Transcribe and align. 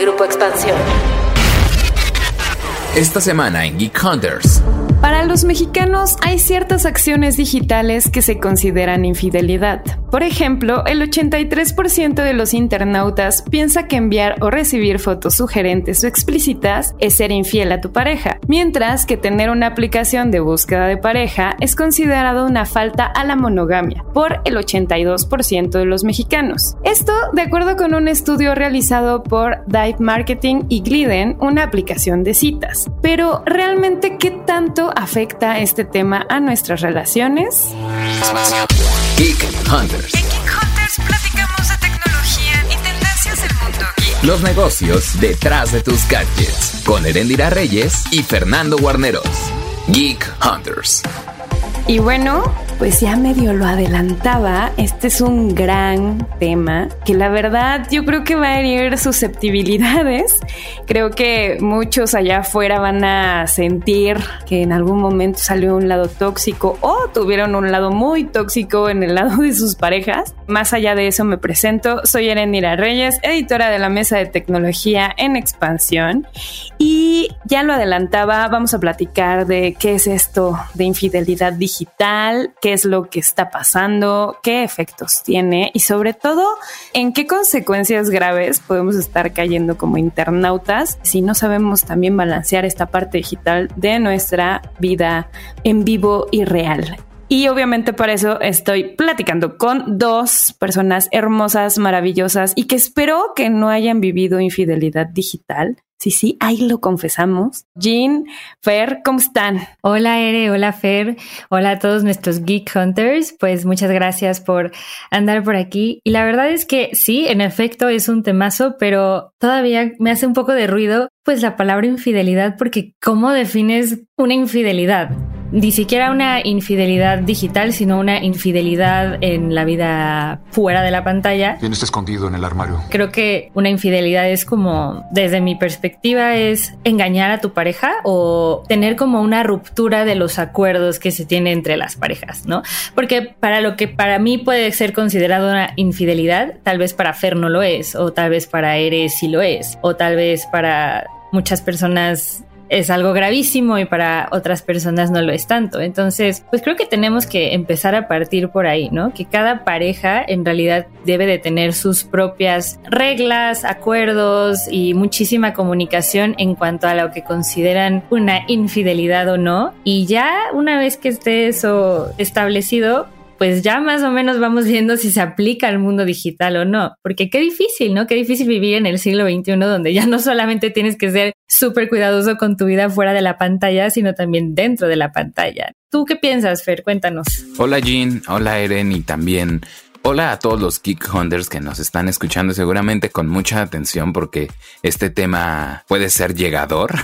Grupo 0.00 0.24
Expansión. 0.24 0.76
Esta 2.96 3.20
semana 3.20 3.66
en 3.66 3.78
Geek 3.78 4.02
Hunters. 4.02 4.62
Para 5.00 5.24
los 5.24 5.44
mexicanos 5.44 6.18
hay 6.20 6.38
ciertas 6.38 6.84
acciones 6.84 7.38
digitales 7.38 8.10
que 8.10 8.20
se 8.20 8.38
consideran 8.38 9.06
infidelidad. 9.06 9.82
Por 10.10 10.22
ejemplo, 10.22 10.84
el 10.86 11.00
83% 11.00 12.22
de 12.22 12.34
los 12.34 12.52
internautas 12.52 13.42
piensa 13.48 13.86
que 13.86 13.96
enviar 13.96 14.36
o 14.40 14.50
recibir 14.50 14.98
fotos 14.98 15.36
sugerentes 15.36 16.04
o 16.04 16.06
explícitas 16.06 16.94
es 16.98 17.16
ser 17.16 17.30
infiel 17.30 17.72
a 17.72 17.80
tu 17.80 17.92
pareja, 17.92 18.38
mientras 18.46 19.06
que 19.06 19.16
tener 19.16 19.48
una 19.48 19.68
aplicación 19.68 20.30
de 20.30 20.40
búsqueda 20.40 20.86
de 20.86 20.98
pareja 20.98 21.56
es 21.60 21.76
considerado 21.76 22.44
una 22.44 22.66
falta 22.66 23.06
a 23.06 23.24
la 23.24 23.36
monogamia 23.36 24.04
por 24.12 24.40
el 24.44 24.56
82% 24.56 25.70
de 25.70 25.84
los 25.86 26.04
mexicanos. 26.04 26.76
Esto 26.84 27.12
de 27.32 27.42
acuerdo 27.42 27.76
con 27.76 27.94
un 27.94 28.06
estudio 28.06 28.54
realizado 28.54 29.22
por 29.22 29.64
Dive 29.66 29.96
Marketing 30.00 30.64
y 30.68 30.82
Gliden, 30.82 31.36
una 31.40 31.62
aplicación 31.62 32.22
de 32.22 32.34
citas. 32.34 32.90
Pero 33.00 33.42
realmente, 33.46 34.18
¿qué 34.18 34.32
tanto 34.32 34.89
afecta 34.96 35.58
este 35.58 35.84
tema 35.84 36.26
a 36.28 36.40
nuestras 36.40 36.80
relaciones? 36.80 37.68
Geek 39.16 39.44
Hunters. 39.72 40.14
En 40.14 40.22
Geek 40.22 40.62
Hunters 40.62 40.96
platicamos 41.06 41.68
de 41.68 41.76
tecnología 41.78 42.64
y 42.70 42.76
tendencias 42.82 43.42
del 43.42 43.54
mundo 43.56 43.86
geek. 43.96 44.22
Los 44.22 44.42
negocios 44.42 45.20
detrás 45.20 45.72
de 45.72 45.82
tus 45.82 46.06
gadgets. 46.08 46.82
Con 46.84 47.06
Erendira 47.06 47.50
Reyes 47.50 48.04
y 48.10 48.22
Fernando 48.22 48.76
Guarneros. 48.78 49.26
Geek 49.88 50.32
Hunters. 50.44 51.02
Y 51.86 51.98
bueno, 51.98 52.42
pues 52.80 52.98
ya 52.98 53.14
medio 53.14 53.52
lo 53.52 53.66
adelantaba, 53.66 54.72
este 54.78 55.08
es 55.08 55.20
un 55.20 55.54
gran 55.54 56.26
tema 56.38 56.88
que 57.04 57.12
la 57.12 57.28
verdad 57.28 57.86
yo 57.90 58.06
creo 58.06 58.24
que 58.24 58.36
va 58.36 58.46
a 58.46 58.60
herir 58.60 58.96
susceptibilidades. 58.96 60.40
Creo 60.86 61.10
que 61.10 61.58
muchos 61.60 62.14
allá 62.14 62.38
afuera 62.38 62.80
van 62.80 63.04
a 63.04 63.46
sentir 63.48 64.16
que 64.46 64.62
en 64.62 64.72
algún 64.72 64.98
momento 64.98 65.40
salió 65.40 65.76
un 65.76 65.88
lado 65.88 66.08
tóxico 66.08 66.78
o 66.80 67.08
tuvieron 67.12 67.54
un 67.54 67.70
lado 67.70 67.90
muy 67.90 68.24
tóxico 68.24 68.88
en 68.88 69.02
el 69.02 69.14
lado 69.14 69.42
de 69.42 69.52
sus 69.52 69.74
parejas. 69.74 70.34
Más 70.46 70.72
allá 70.72 70.94
de 70.94 71.06
eso 71.06 71.22
me 71.24 71.36
presento, 71.36 72.00
soy 72.04 72.30
Erenira 72.30 72.76
Reyes, 72.76 73.18
editora 73.22 73.68
de 73.68 73.78
la 73.78 73.90
Mesa 73.90 74.16
de 74.16 74.24
Tecnología 74.24 75.14
en 75.18 75.36
Expansión 75.36 76.26
y 76.78 77.28
ya 77.44 77.62
lo 77.62 77.74
adelantaba, 77.74 78.48
vamos 78.48 78.72
a 78.72 78.80
platicar 78.80 79.46
de 79.46 79.76
qué 79.78 79.96
es 79.96 80.06
esto 80.06 80.58
de 80.72 80.84
infidelidad 80.84 81.52
digital, 81.52 82.54
es 82.72 82.84
lo 82.84 83.08
que 83.08 83.20
está 83.20 83.50
pasando, 83.50 84.38
qué 84.42 84.64
efectos 84.64 85.22
tiene 85.22 85.70
y 85.74 85.80
sobre 85.80 86.14
todo 86.14 86.46
en 86.92 87.12
qué 87.12 87.26
consecuencias 87.26 88.10
graves 88.10 88.60
podemos 88.60 88.96
estar 88.96 89.32
cayendo 89.32 89.76
como 89.76 89.98
internautas 89.98 90.98
si 91.02 91.22
no 91.22 91.34
sabemos 91.34 91.84
también 91.84 92.16
balancear 92.16 92.64
esta 92.64 92.86
parte 92.86 93.18
digital 93.18 93.70
de 93.76 93.98
nuestra 93.98 94.62
vida 94.78 95.30
en 95.64 95.84
vivo 95.84 96.26
y 96.30 96.44
real. 96.44 96.96
Y 97.28 97.46
obviamente 97.46 97.92
para 97.92 98.12
eso 98.12 98.40
estoy 98.40 98.96
platicando 98.96 99.56
con 99.56 99.98
dos 99.98 100.52
personas 100.58 101.08
hermosas, 101.12 101.78
maravillosas 101.78 102.52
y 102.56 102.64
que 102.64 102.74
espero 102.74 103.34
que 103.36 103.50
no 103.50 103.68
hayan 103.68 104.00
vivido 104.00 104.40
infidelidad 104.40 105.06
digital. 105.06 105.76
Sí, 106.00 106.10
sí, 106.10 106.38
ahí 106.40 106.66
lo 106.66 106.80
confesamos. 106.80 107.66
Jean, 107.74 108.24
Fer, 108.62 109.00
¿cómo 109.04 109.18
están? 109.18 109.58
Hola 109.82 110.18
Ere, 110.18 110.50
hola 110.50 110.72
Fer, 110.72 111.18
hola 111.50 111.72
a 111.72 111.78
todos 111.78 112.04
nuestros 112.04 112.42
Geek 112.46 112.74
Hunters. 112.74 113.36
Pues 113.38 113.66
muchas 113.66 113.90
gracias 113.90 114.40
por 114.40 114.72
andar 115.10 115.42
por 115.42 115.56
aquí. 115.56 116.00
Y 116.02 116.12
la 116.12 116.24
verdad 116.24 116.48
es 116.48 116.64
que 116.64 116.88
sí, 116.94 117.26
en 117.28 117.42
efecto 117.42 117.90
es 117.90 118.08
un 118.08 118.22
temazo, 118.22 118.76
pero 118.78 119.34
todavía 119.38 119.92
me 119.98 120.10
hace 120.10 120.26
un 120.26 120.32
poco 120.32 120.52
de 120.52 120.66
ruido 120.66 121.10
pues 121.22 121.42
la 121.42 121.58
palabra 121.58 121.86
infidelidad 121.86 122.56
porque 122.56 122.94
¿cómo 122.98 123.30
defines 123.32 123.98
una 124.16 124.32
infidelidad? 124.32 125.10
Ni 125.52 125.72
siquiera 125.72 126.10
una 126.10 126.40
infidelidad 126.44 127.18
digital, 127.18 127.72
sino 127.72 127.98
una 127.98 128.22
infidelidad 128.22 129.18
en 129.20 129.54
la 129.54 129.64
vida 129.64 130.40
fuera 130.50 130.82
de 130.82 130.90
la 130.90 131.04
pantalla. 131.04 131.56
¿Quién 131.58 131.72
está 131.72 131.84
escondido 131.84 132.28
en 132.28 132.34
el 132.34 132.44
armario? 132.44 132.82
Creo 132.90 133.10
que 133.10 133.50
una 133.54 133.68
infidelidad 133.68 134.28
es 134.28 134.44
como, 134.44 135.04
desde 135.10 135.40
mi 135.40 135.56
perspectiva, 135.56 136.36
es 136.36 136.74
engañar 136.84 137.30
a 137.30 137.40
tu 137.40 137.52
pareja 137.52 137.92
o 138.04 138.62
tener 138.68 138.96
como 138.96 139.20
una 139.20 139.42
ruptura 139.42 140.04
de 140.04 140.14
los 140.14 140.38
acuerdos 140.38 140.98
que 140.98 141.10
se 141.10 141.24
tiene 141.24 141.52
entre 141.52 141.76
las 141.76 141.96
parejas, 141.96 142.46
¿no? 142.46 142.62
Porque 142.94 143.22
para 143.22 143.60
lo 143.60 143.76
que 143.76 143.88
para 143.88 144.18
mí 144.18 144.38
puede 144.38 144.70
ser 144.72 144.92
considerado 144.92 145.50
una 145.50 145.72
infidelidad, 145.76 146.54
tal 146.62 146.78
vez 146.78 146.94
para 146.94 147.12
Fer 147.14 147.36
no 147.36 147.48
lo 147.48 147.62
es, 147.62 147.94
o 147.94 148.12
tal 148.12 148.30
vez 148.30 148.46
para 148.46 148.76
Eres 148.76 149.18
sí 149.18 149.28
lo 149.28 149.42
es, 149.42 149.78
o 149.82 149.96
tal 149.96 150.16
vez 150.16 150.46
para 150.50 151.06
muchas 151.32 151.62
personas 151.62 152.44
es 152.70 152.88
algo 152.88 153.12
gravísimo 153.12 153.78
y 153.78 153.84
para 153.84 154.28
otras 154.30 154.62
personas 154.62 155.10
no 155.10 155.20
lo 155.20 155.32
es 155.32 155.46
tanto. 155.46 155.80
Entonces, 155.80 156.44
pues 156.50 156.62
creo 156.62 156.76
que 156.76 156.86
tenemos 156.86 157.26
que 157.26 157.52
empezar 157.52 157.94
a 157.94 158.08
partir 158.08 158.48
por 158.48 158.66
ahí, 158.66 158.88
¿no? 158.90 159.12
Que 159.12 159.26
cada 159.26 159.64
pareja 159.64 160.24
en 160.26 160.44
realidad 160.44 160.86
debe 161.04 161.26
de 161.26 161.38
tener 161.38 161.74
sus 161.74 162.04
propias 162.04 162.78
reglas, 162.88 163.64
acuerdos 163.64 164.68
y 164.70 164.94
muchísima 164.94 165.52
comunicación 165.52 166.34
en 166.38 166.54
cuanto 166.54 166.86
a 166.86 166.94
lo 166.94 167.10
que 167.10 167.22
consideran 167.22 168.04
una 168.10 168.44
infidelidad 168.46 169.28
o 169.28 169.36
no. 169.36 169.74
Y 169.84 170.06
ya 170.06 170.30
una 170.54 170.78
vez 170.78 170.96
que 170.96 171.08
esté 171.08 171.48
eso 171.48 172.12
establecido, 172.18 173.08
pues 173.40 173.62
ya 173.62 173.80
más 173.80 174.02
o 174.02 174.10
menos 174.10 174.38
vamos 174.38 174.66
viendo 174.66 174.98
si 174.98 175.10
se 175.10 175.22
aplica 175.22 175.66
al 175.66 175.78
mundo 175.78 176.04
digital 176.04 176.56
o 176.56 176.66
no. 176.66 176.94
Porque 177.02 177.30
qué 177.30 177.40
difícil, 177.40 177.94
¿no? 177.94 178.06
Qué 178.06 178.14
difícil 178.14 178.46
vivir 178.46 178.74
en 178.74 178.84
el 178.84 178.98
siglo 178.98 179.24
XXI 179.24 179.52
donde 179.52 179.94
ya 179.94 180.04
no 180.04 180.18
solamente 180.18 180.68
tienes 180.68 180.98
que 180.98 181.10
ser 181.10 181.32
súper 181.48 181.88
cuidadoso 181.88 182.36
con 182.36 182.58
tu 182.58 182.66
vida 182.66 182.90
fuera 182.90 183.14
de 183.14 183.22
la 183.22 183.38
pantalla, 183.38 183.88
sino 183.88 184.12
también 184.12 184.54
dentro 184.54 184.88
de 184.88 184.96
la 184.96 185.10
pantalla. 185.10 185.72
¿Tú 185.90 186.04
qué 186.04 186.16
piensas, 186.16 186.62
Fer? 186.64 186.82
Cuéntanos. 186.82 187.46
Hola 187.56 187.78
Jean, 187.78 188.20
hola 188.28 188.58
Eren 188.58 188.92
y 188.92 189.00
también 189.00 189.62
Hola 190.02 190.32
a 190.32 190.38
todos 190.38 190.58
los 190.58 190.82
Geek 190.82 191.14
Hunters 191.14 191.50
que 191.50 191.60
nos 191.60 191.78
están 191.78 192.08
escuchando 192.08 192.54
seguramente 192.54 193.10
con 193.10 193.28
mucha 193.28 193.60
atención 193.60 194.14
porque 194.14 194.50
este 194.82 195.10
tema 195.10 195.84
puede 195.88 196.08
ser 196.08 196.34
llegador. 196.34 196.94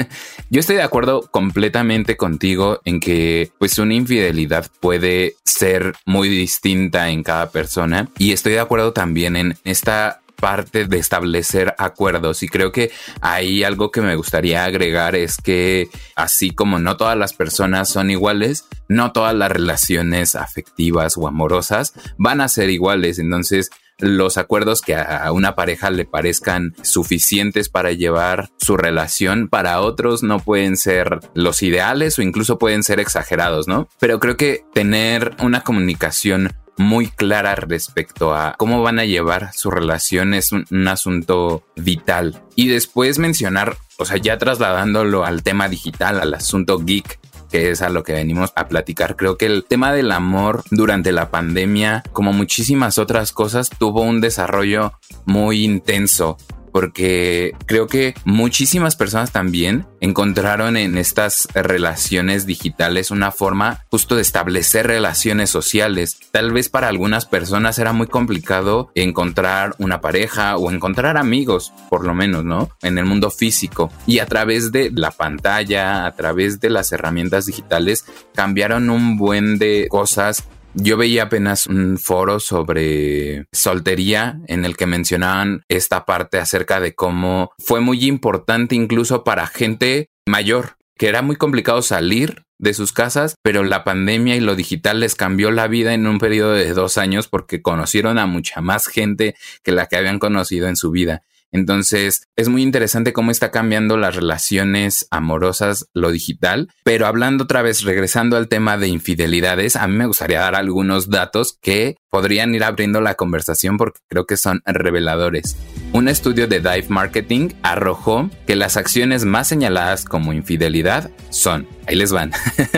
Yo 0.50 0.60
estoy 0.60 0.76
de 0.76 0.82
acuerdo 0.82 1.28
completamente 1.30 2.16
contigo 2.16 2.80
en 2.86 2.98
que 2.98 3.50
pues 3.58 3.78
una 3.78 3.92
infidelidad 3.92 4.70
puede 4.80 5.36
ser 5.44 5.94
muy 6.06 6.30
distinta 6.30 7.10
en 7.10 7.22
cada 7.22 7.50
persona 7.50 8.08
y 8.16 8.32
estoy 8.32 8.54
de 8.54 8.60
acuerdo 8.60 8.94
también 8.94 9.36
en 9.36 9.58
esta 9.64 10.22
parte 10.36 10.84
de 10.84 10.98
establecer 10.98 11.74
acuerdos 11.78 12.42
y 12.42 12.48
creo 12.48 12.72
que 12.72 12.90
ahí 13.20 13.64
algo 13.64 13.90
que 13.90 14.02
me 14.02 14.16
gustaría 14.16 14.64
agregar 14.64 15.16
es 15.16 15.36
que 15.36 15.88
así 16.14 16.50
como 16.50 16.78
no 16.78 16.96
todas 16.96 17.16
las 17.16 17.32
personas 17.32 17.88
son 17.88 18.10
iguales, 18.10 18.66
no 18.88 19.12
todas 19.12 19.34
las 19.34 19.50
relaciones 19.50 20.36
afectivas 20.36 21.16
o 21.16 21.26
amorosas 21.26 21.94
van 22.18 22.40
a 22.40 22.48
ser 22.48 22.70
iguales, 22.70 23.18
entonces 23.18 23.70
los 23.98 24.36
acuerdos 24.36 24.82
que 24.82 24.94
a 24.94 25.32
una 25.32 25.54
pareja 25.54 25.90
le 25.90 26.04
parezcan 26.04 26.74
suficientes 26.82 27.68
para 27.70 27.92
llevar 27.92 28.50
su 28.58 28.76
relación, 28.76 29.48
para 29.48 29.80
otros 29.80 30.22
no 30.22 30.38
pueden 30.38 30.76
ser 30.76 31.20
los 31.34 31.62
ideales 31.62 32.18
o 32.18 32.22
incluso 32.22 32.58
pueden 32.58 32.82
ser 32.82 33.00
exagerados, 33.00 33.68
¿no? 33.68 33.88
Pero 33.98 34.20
creo 34.20 34.36
que 34.36 34.64
tener 34.74 35.34
una 35.40 35.62
comunicación 35.62 36.52
muy 36.76 37.08
clara 37.08 37.54
respecto 37.54 38.34
a 38.34 38.54
cómo 38.58 38.82
van 38.82 38.98
a 38.98 39.04
llevar 39.04 39.52
su 39.54 39.70
relación 39.70 40.34
es 40.34 40.52
un, 40.52 40.66
un, 40.70 40.88
asunto 40.88 41.64
vital. 41.76 42.42
Y 42.54 42.68
después 42.68 43.18
mencionar, 43.18 43.76
o 43.98 44.04
sea, 44.04 44.18
ya 44.18 44.38
trasladándolo 44.38 45.24
al 45.24 45.42
tema 45.42 45.68
digital, 45.68 46.20
al 46.20 46.34
asunto 46.34 46.78
geek, 46.78 47.18
que 47.50 47.70
es 47.70 47.82
a 47.82 47.88
lo 47.88 48.02
que 48.02 48.12
venimos 48.12 48.52
a 48.56 48.68
platicar. 48.68 49.16
Creo 49.16 49.36
que 49.36 49.46
el 49.46 49.64
tema 49.64 49.92
del 49.92 50.12
amor 50.12 50.64
durante 50.70 51.12
la 51.12 51.30
pandemia, 51.30 52.02
como 52.12 52.32
muchísimas 52.32 52.98
otras 52.98 53.32
cosas, 53.32 53.70
tuvo 53.70 54.02
un 54.02 54.20
desarrollo 54.20 54.92
muy 55.24 55.64
intenso 55.64 56.36
porque 56.76 57.54
creo 57.64 57.86
que 57.86 58.14
muchísimas 58.26 58.96
personas 58.96 59.32
también 59.32 59.86
encontraron 60.02 60.76
en 60.76 60.98
estas 60.98 61.48
relaciones 61.54 62.44
digitales 62.44 63.10
una 63.10 63.32
forma 63.32 63.86
justo 63.90 64.14
de 64.14 64.20
establecer 64.20 64.86
relaciones 64.86 65.48
sociales. 65.48 66.18
Tal 66.32 66.52
vez 66.52 66.68
para 66.68 66.88
algunas 66.88 67.24
personas 67.24 67.78
era 67.78 67.94
muy 67.94 68.08
complicado 68.08 68.90
encontrar 68.94 69.74
una 69.78 70.02
pareja 70.02 70.58
o 70.58 70.70
encontrar 70.70 71.16
amigos, 71.16 71.72
por 71.88 72.04
lo 72.04 72.14
menos, 72.14 72.44
¿no? 72.44 72.68
En 72.82 72.98
el 72.98 73.06
mundo 73.06 73.30
físico. 73.30 73.90
Y 74.06 74.18
a 74.18 74.26
través 74.26 74.70
de 74.70 74.90
la 74.94 75.12
pantalla, 75.12 76.04
a 76.04 76.14
través 76.14 76.60
de 76.60 76.68
las 76.68 76.92
herramientas 76.92 77.46
digitales, 77.46 78.04
cambiaron 78.34 78.90
un 78.90 79.16
buen 79.16 79.56
de 79.56 79.86
cosas 79.88 80.44
yo 80.76 80.96
veía 80.96 81.24
apenas 81.24 81.66
un 81.66 81.98
foro 81.98 82.38
sobre 82.38 83.46
soltería 83.50 84.40
en 84.46 84.64
el 84.64 84.76
que 84.76 84.86
mencionaban 84.86 85.62
esta 85.68 86.04
parte 86.04 86.38
acerca 86.38 86.80
de 86.80 86.94
cómo 86.94 87.50
fue 87.58 87.80
muy 87.80 88.04
importante 88.04 88.74
incluso 88.74 89.24
para 89.24 89.46
gente 89.46 90.10
mayor, 90.26 90.76
que 90.98 91.08
era 91.08 91.22
muy 91.22 91.36
complicado 91.36 91.80
salir 91.80 92.44
de 92.58 92.74
sus 92.74 92.92
casas, 92.92 93.36
pero 93.42 93.64
la 93.64 93.84
pandemia 93.84 94.36
y 94.36 94.40
lo 94.40 94.54
digital 94.54 95.00
les 95.00 95.14
cambió 95.14 95.50
la 95.50 95.66
vida 95.66 95.94
en 95.94 96.06
un 96.06 96.18
periodo 96.18 96.52
de 96.52 96.72
dos 96.72 96.98
años 96.98 97.28
porque 97.28 97.62
conocieron 97.62 98.18
a 98.18 98.26
mucha 98.26 98.60
más 98.60 98.86
gente 98.86 99.34
que 99.62 99.72
la 99.72 99.86
que 99.86 99.96
habían 99.96 100.18
conocido 100.18 100.68
en 100.68 100.76
su 100.76 100.90
vida. 100.90 101.22
Entonces, 101.52 102.22
es 102.36 102.48
muy 102.48 102.62
interesante 102.62 103.12
cómo 103.12 103.30
está 103.30 103.50
cambiando 103.50 103.96
las 103.96 104.16
relaciones 104.16 105.06
amorosas, 105.10 105.88
lo 105.94 106.10
digital. 106.10 106.68
Pero 106.84 107.06
hablando 107.06 107.44
otra 107.44 107.62
vez, 107.62 107.82
regresando 107.82 108.36
al 108.36 108.48
tema 108.48 108.76
de 108.76 108.88
infidelidades, 108.88 109.76
a 109.76 109.86
mí 109.86 109.96
me 109.96 110.06
gustaría 110.06 110.40
dar 110.40 110.54
algunos 110.54 111.08
datos 111.08 111.56
que 111.60 111.96
podrían 112.10 112.54
ir 112.54 112.64
abriendo 112.64 113.00
la 113.00 113.14
conversación 113.14 113.76
porque 113.76 114.00
creo 114.08 114.26
que 114.26 114.36
son 114.36 114.62
reveladores. 114.64 115.56
Un 115.92 116.08
estudio 116.08 116.46
de 116.46 116.60
Dive 116.60 116.86
Marketing 116.88 117.50
arrojó 117.62 118.30
que 118.46 118.56
las 118.56 118.76
acciones 118.76 119.24
más 119.24 119.48
señaladas 119.48 120.04
como 120.04 120.32
infidelidad 120.32 121.10
son, 121.30 121.68
ahí 121.86 121.96
les 121.96 122.12
van, 122.12 122.32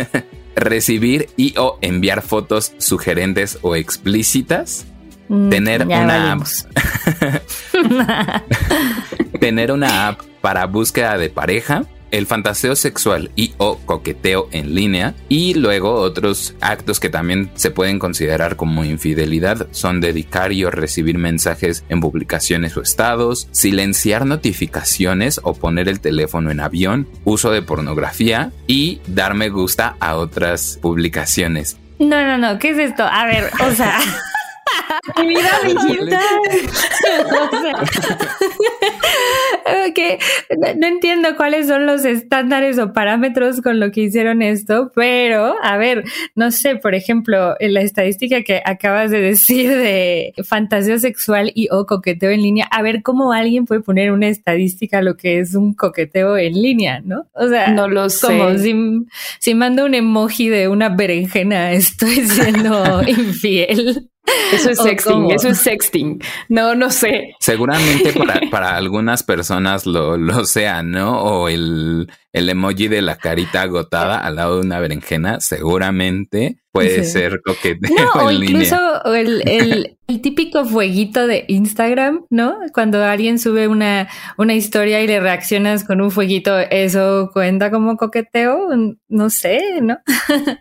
recibir 0.56 1.29
y 1.37 1.55
o 1.56 1.79
enviar 1.82 2.23
fotos 2.23 2.73
sugerentes 2.79 3.59
o 3.62 3.76
explícitas, 3.76 4.87
tener 5.29 5.87
ya 5.87 6.01
una 6.01 6.33
app, 6.33 6.43
tener 9.41 9.73
una 9.73 10.09
app 10.09 10.23
para 10.41 10.67
búsqueda 10.67 11.19
de 11.19 11.31
pareja, 11.31 11.85
el 12.11 12.27
fantaseo 12.27 12.75
sexual 12.75 13.31
y 13.37 13.53
o 13.59 13.79
coqueteo 13.79 14.49
en 14.51 14.75
línea 14.75 15.15
y 15.29 15.55
luego 15.55 15.95
otros 15.95 16.55
actos 16.61 17.01
que 17.01 17.11
también 17.11 17.51
se 17.55 17.71
pueden 17.71 17.99
considerar 17.99 18.57
como 18.57 18.85
infidelidad 18.85 19.69
son 19.73 20.01
dedicar 20.01 20.53
y 20.53 20.65
o 20.65 20.71
recibir 20.71 21.19
mensajes 21.19 21.85
en 21.89 22.01
publicaciones 22.01 22.77
o 22.77 22.83
estados, 22.83 23.49
silenciar 23.51 24.27
notificaciones 24.27 25.41
o 25.43 25.55
poner 25.55 25.89
el 25.89 26.01
teléfono 26.01 26.51
en 26.51 26.61
avión, 26.61 27.09
uso 27.25 27.51
de 27.51 27.63
pornografía 27.63 28.53
y 28.67 29.01
dar 29.07 29.35
me 29.35 29.51
gusta 29.51 29.97
a 30.01 30.17
otras 30.17 30.79
publicaciones. 30.81 31.77
No, 31.99 32.25
no, 32.25 32.39
no, 32.39 32.59
¿qué 32.59 32.71
es 32.71 32.79
esto? 32.79 33.03
A 33.03 33.27
ver, 33.27 33.51
o 33.69 33.73
sea. 33.73 33.99
Mi 35.16 35.28
vida 35.28 35.60
digital. 35.64 36.43
Que 39.94 40.19
no, 40.56 40.69
no 40.76 40.87
entiendo 40.87 41.34
cuáles 41.37 41.66
son 41.66 41.87
los 41.87 42.05
estándares 42.05 42.78
o 42.78 42.93
parámetros 42.93 43.60
con 43.62 43.81
lo 43.81 43.90
que 43.90 44.02
hicieron 44.02 44.43
esto, 44.43 44.93
pero 44.94 45.55
a 45.62 45.76
ver, 45.76 46.05
no 46.34 46.50
sé, 46.50 46.76
por 46.76 46.94
ejemplo, 46.94 47.55
en 47.58 47.75
la 47.75 47.81
estadística 47.81 48.43
que 48.43 48.60
acabas 48.64 49.10
de 49.10 49.20
decir 49.20 49.70
de 49.70 50.34
fantasía 50.44 50.99
sexual 50.99 51.52
y 51.55 51.69
o 51.70 51.87
coqueteo 51.87 52.31
en 52.31 52.43
línea, 52.43 52.66
a 52.70 52.82
ver 52.82 53.02
cómo 53.02 53.32
alguien 53.32 53.64
puede 53.64 53.81
poner 53.81 54.12
una 54.12 54.28
estadística 54.28 54.99
a 54.99 55.02
lo 55.02 55.16
que 55.16 55.40
es 55.40 55.55
un 55.55 55.75
coqueteo 55.75 56.37
en 56.37 56.52
línea, 56.60 57.00
¿no? 57.05 57.26
O 57.34 57.49
sea, 57.49 57.69
No 57.72 57.88
lo 57.88 58.08
sé. 58.10 58.26
como 58.26 58.56
si, 58.58 58.75
si 59.38 59.55
mando 59.55 59.84
un 59.87 59.94
emoji 59.94 60.49
de 60.49 60.69
una 60.69 60.90
berenjena, 60.90 61.72
estoy 61.72 62.16
siendo 62.26 63.02
infiel. 63.06 64.08
Eso 64.52 64.69
es 64.69 64.78
¿O 64.78 64.82
sexting, 64.82 65.12
cómo? 65.14 65.32
eso 65.32 65.49
es 65.49 65.58
sexting. 65.58 66.20
No, 66.50 66.75
no 66.75 66.90
sé. 66.90 67.31
Seguramente 67.40 68.12
para, 68.12 68.38
para 68.50 68.76
algunas 68.99 69.23
personas 69.23 69.87
lo, 69.87 70.17
lo 70.17 70.45
sea, 70.45 70.83
¿no? 70.83 71.23
O 71.23 71.49
el, 71.49 72.11
el 72.33 72.49
emoji 72.49 72.89
de 72.89 73.03
la 73.03 73.17
carita 73.17 73.63
agotada 73.63 74.19
al 74.19 74.37
lado 74.37 74.57
de 74.61 74.67
una 74.67 74.81
berenjena, 74.81 75.41
seguramente 75.41 76.61
puede 76.73 77.03
Sí. 77.05 77.11
ser 77.13 77.41
coqueteo 77.45 77.91
No, 78.15 78.25
o 78.27 78.31
en 78.31 78.43
incluso 78.45 78.77
línea. 79.07 79.21
el, 79.21 79.49
el, 79.49 79.99
el 80.07 80.21
típico 80.21 80.65
fueguito 80.65 81.27
de 81.27 81.45
Instagram, 81.49 82.27
¿no? 82.31 82.57
Cuando 82.73 83.03
alguien 83.03 83.39
sube 83.39 83.67
una, 83.67 84.09
una 84.37 84.55
historia 84.55 85.01
y 85.03 85.07
le 85.07 85.19
reaccionas 85.19 85.83
con 85.85 86.01
un 86.01 86.11
fueguito, 86.11 86.57
¿eso 86.59 87.31
cuenta 87.33 87.71
como 87.73 87.97
coqueteo? 87.97 88.69
No 89.09 89.31
sé, 89.31 89.61
¿no? 89.81 89.99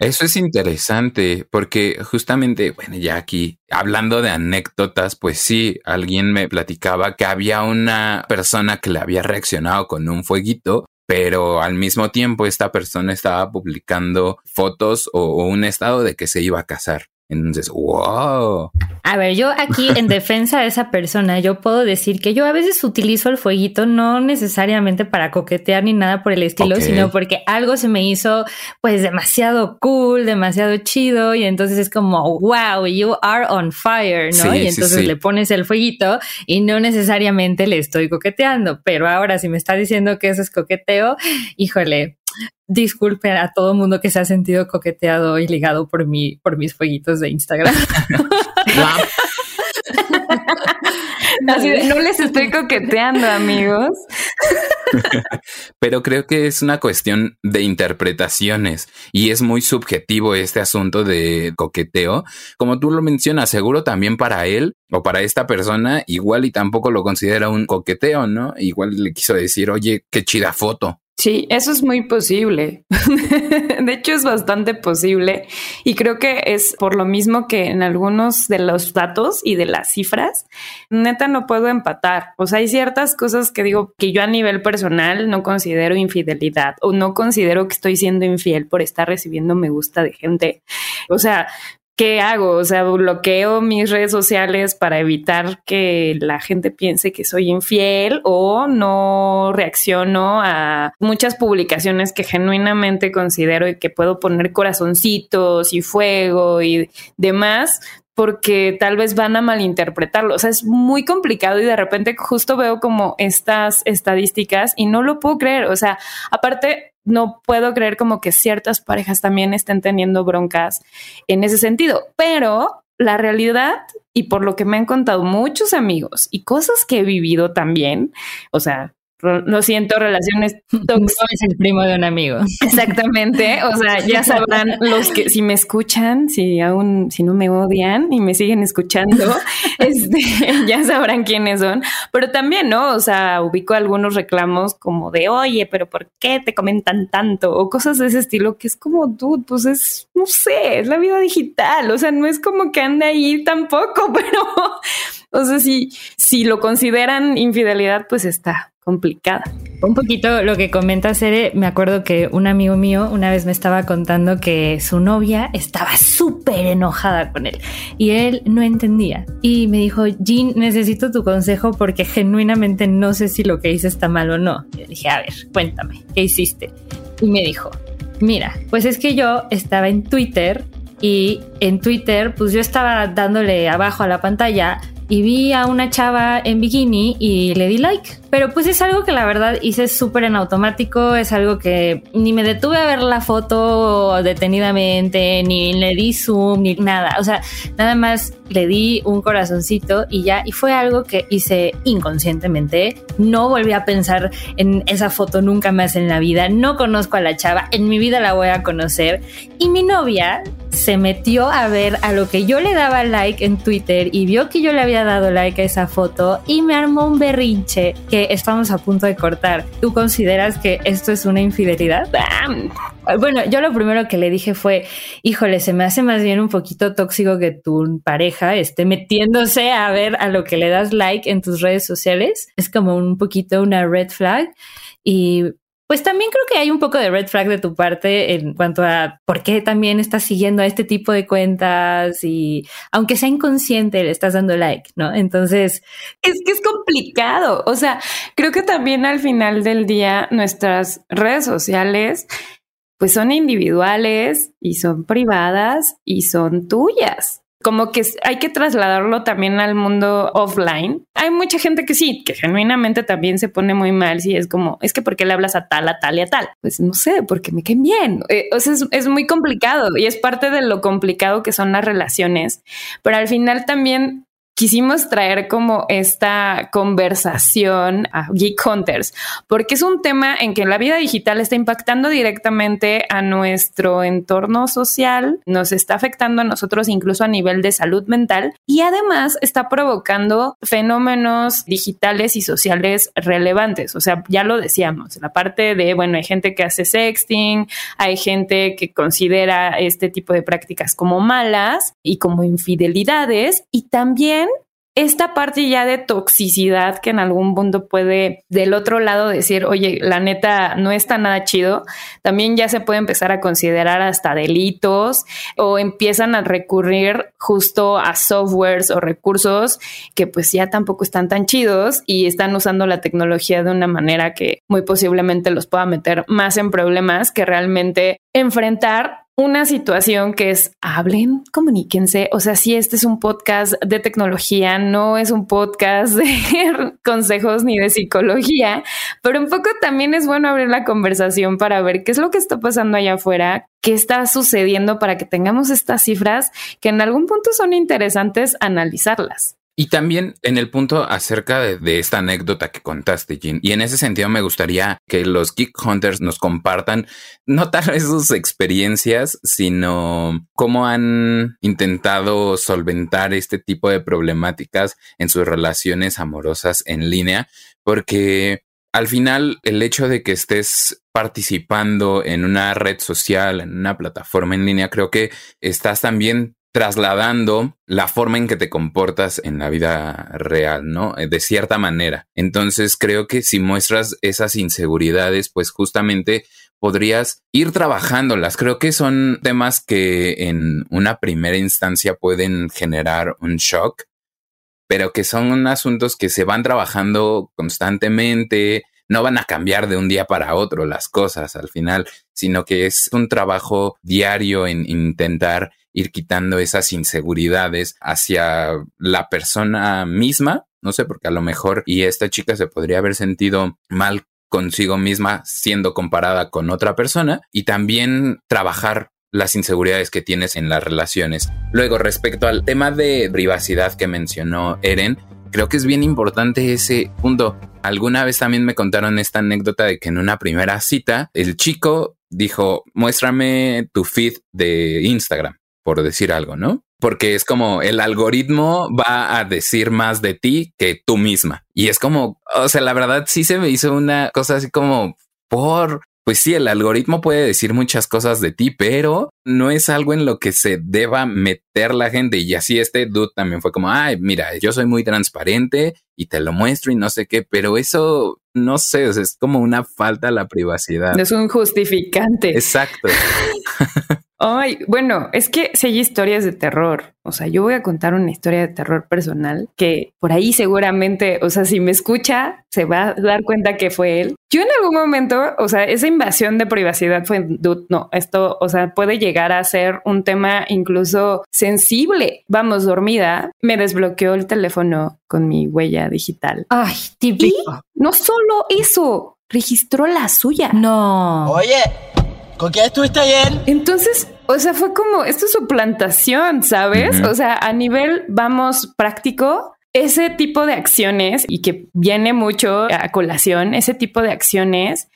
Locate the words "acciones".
500.74-501.44, 504.32-505.08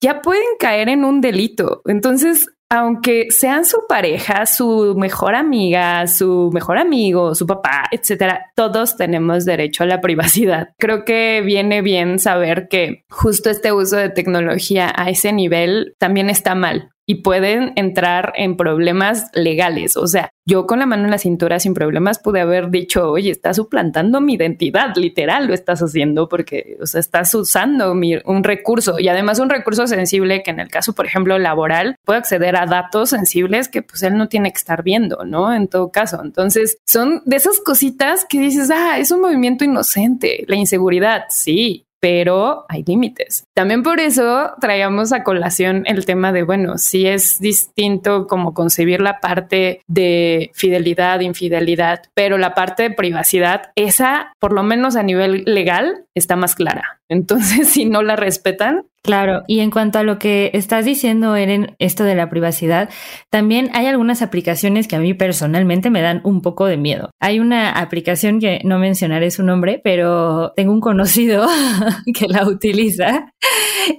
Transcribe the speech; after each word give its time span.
ya 0.00 0.20
pueden 0.20 0.44
caer 0.60 0.88
en 0.88 1.04
un 1.04 1.20
delito. 1.20 1.82
Entonces, 1.86 2.48
aunque 2.70 3.28
sean 3.30 3.64
su 3.64 3.86
pareja, 3.88 4.46
su 4.46 4.94
mejor 4.96 5.34
amiga, 5.34 6.06
su 6.06 6.50
mejor 6.52 6.78
amigo, 6.78 7.34
su 7.34 7.46
papá, 7.46 7.84
etcétera, 7.90 8.52
todos 8.54 8.96
tenemos 8.96 9.44
derecho 9.44 9.84
a 9.84 9.86
la 9.86 10.00
privacidad. 10.00 10.70
Creo 10.78 11.04
que 11.04 11.42
viene 11.44 11.82
bien 11.82 12.18
saber 12.18 12.68
que 12.68 13.04
justo 13.08 13.50
este 13.50 13.72
uso 13.72 13.96
de 13.96 14.10
tecnología 14.10 14.92
a 14.94 15.08
ese 15.10 15.32
nivel 15.32 15.94
también 15.98 16.28
está 16.30 16.54
mal 16.54 16.90
y 17.10 17.22
pueden 17.22 17.72
entrar 17.76 18.34
en 18.36 18.58
problemas 18.58 19.30
legales. 19.32 19.96
O 19.96 20.06
sea, 20.06 20.30
yo 20.44 20.66
con 20.66 20.78
la 20.78 20.84
mano 20.84 21.04
en 21.04 21.10
la 21.10 21.16
cintura 21.16 21.58
sin 21.58 21.72
problemas 21.72 22.18
pude 22.18 22.42
haber 22.42 22.68
dicho, 22.68 23.10
oye, 23.10 23.30
estás 23.30 23.56
suplantando 23.56 24.20
mi 24.20 24.34
identidad, 24.34 24.94
literal 24.94 25.46
lo 25.46 25.54
estás 25.54 25.80
haciendo 25.80 26.28
porque, 26.28 26.76
o 26.82 26.86
sea, 26.86 27.00
estás 27.00 27.34
usando 27.34 27.94
mi, 27.94 28.16
un 28.26 28.44
recurso 28.44 28.98
y 28.98 29.08
además 29.08 29.38
un 29.38 29.48
recurso 29.48 29.86
sensible 29.86 30.42
que 30.42 30.50
en 30.50 30.60
el 30.60 30.68
caso, 30.68 30.92
por 30.92 31.06
ejemplo, 31.06 31.38
laboral, 31.38 31.96
puede 32.04 32.18
acceder 32.18 32.56
a 32.56 32.66
datos 32.66 33.08
sensibles 33.08 33.68
que 33.68 33.80
pues 33.80 34.02
él 34.02 34.18
no 34.18 34.28
tiene 34.28 34.52
que 34.52 34.58
estar 34.58 34.82
viendo, 34.82 35.24
¿no? 35.24 35.54
En 35.54 35.66
todo 35.68 35.90
caso. 35.90 36.20
Entonces, 36.22 36.76
son 36.86 37.22
de 37.24 37.36
esas 37.36 37.60
cositas 37.60 38.26
que 38.28 38.38
dices, 38.38 38.70
ah, 38.70 38.98
es 38.98 39.10
un 39.12 39.22
movimiento 39.22 39.64
inocente, 39.64 40.44
la 40.46 40.56
inseguridad, 40.56 41.24
sí, 41.30 41.87
pero 42.00 42.64
hay 42.68 42.84
límites. 42.84 43.44
También 43.54 43.82
por 43.82 44.00
eso 44.00 44.52
traíamos 44.60 45.12
a 45.12 45.24
colación 45.24 45.84
el 45.86 46.06
tema 46.06 46.32
de, 46.32 46.42
bueno, 46.42 46.78
si 46.78 47.06
es 47.06 47.40
distinto 47.40 48.26
como 48.26 48.54
concebir 48.54 49.00
la 49.00 49.20
parte 49.20 49.82
de 49.86 50.50
fidelidad, 50.54 51.20
infidelidad, 51.20 52.02
pero 52.14 52.38
la 52.38 52.54
parte 52.54 52.84
de 52.84 52.90
privacidad, 52.90 53.70
esa, 53.74 54.32
por 54.38 54.52
lo 54.52 54.62
menos 54.62 54.96
a 54.96 55.02
nivel 55.02 55.42
legal, 55.46 56.04
está 56.14 56.36
más 56.36 56.54
clara. 56.54 57.00
Entonces, 57.08 57.68
si 57.72 57.84
no 57.84 58.02
la 58.02 58.16
respetan, 58.16 58.84
Claro, 59.08 59.42
y 59.46 59.60
en 59.60 59.70
cuanto 59.70 59.98
a 59.98 60.02
lo 60.02 60.18
que 60.18 60.50
estás 60.52 60.84
diciendo, 60.84 61.34
Eren, 61.34 61.74
esto 61.78 62.04
de 62.04 62.14
la 62.14 62.28
privacidad, 62.28 62.90
también 63.30 63.70
hay 63.72 63.86
algunas 63.86 64.20
aplicaciones 64.20 64.86
que 64.86 64.96
a 64.96 64.98
mí 64.98 65.14
personalmente 65.14 65.88
me 65.88 66.02
dan 66.02 66.20
un 66.24 66.42
poco 66.42 66.66
de 66.66 66.76
miedo. 66.76 67.08
Hay 67.18 67.40
una 67.40 67.70
aplicación 67.72 68.38
que 68.38 68.60
no 68.64 68.78
mencionaré 68.78 69.30
su 69.30 69.42
nombre, 69.44 69.80
pero 69.82 70.52
tengo 70.56 70.74
un 70.74 70.80
conocido 70.80 71.46
que 72.14 72.28
la 72.28 72.46
utiliza 72.46 73.32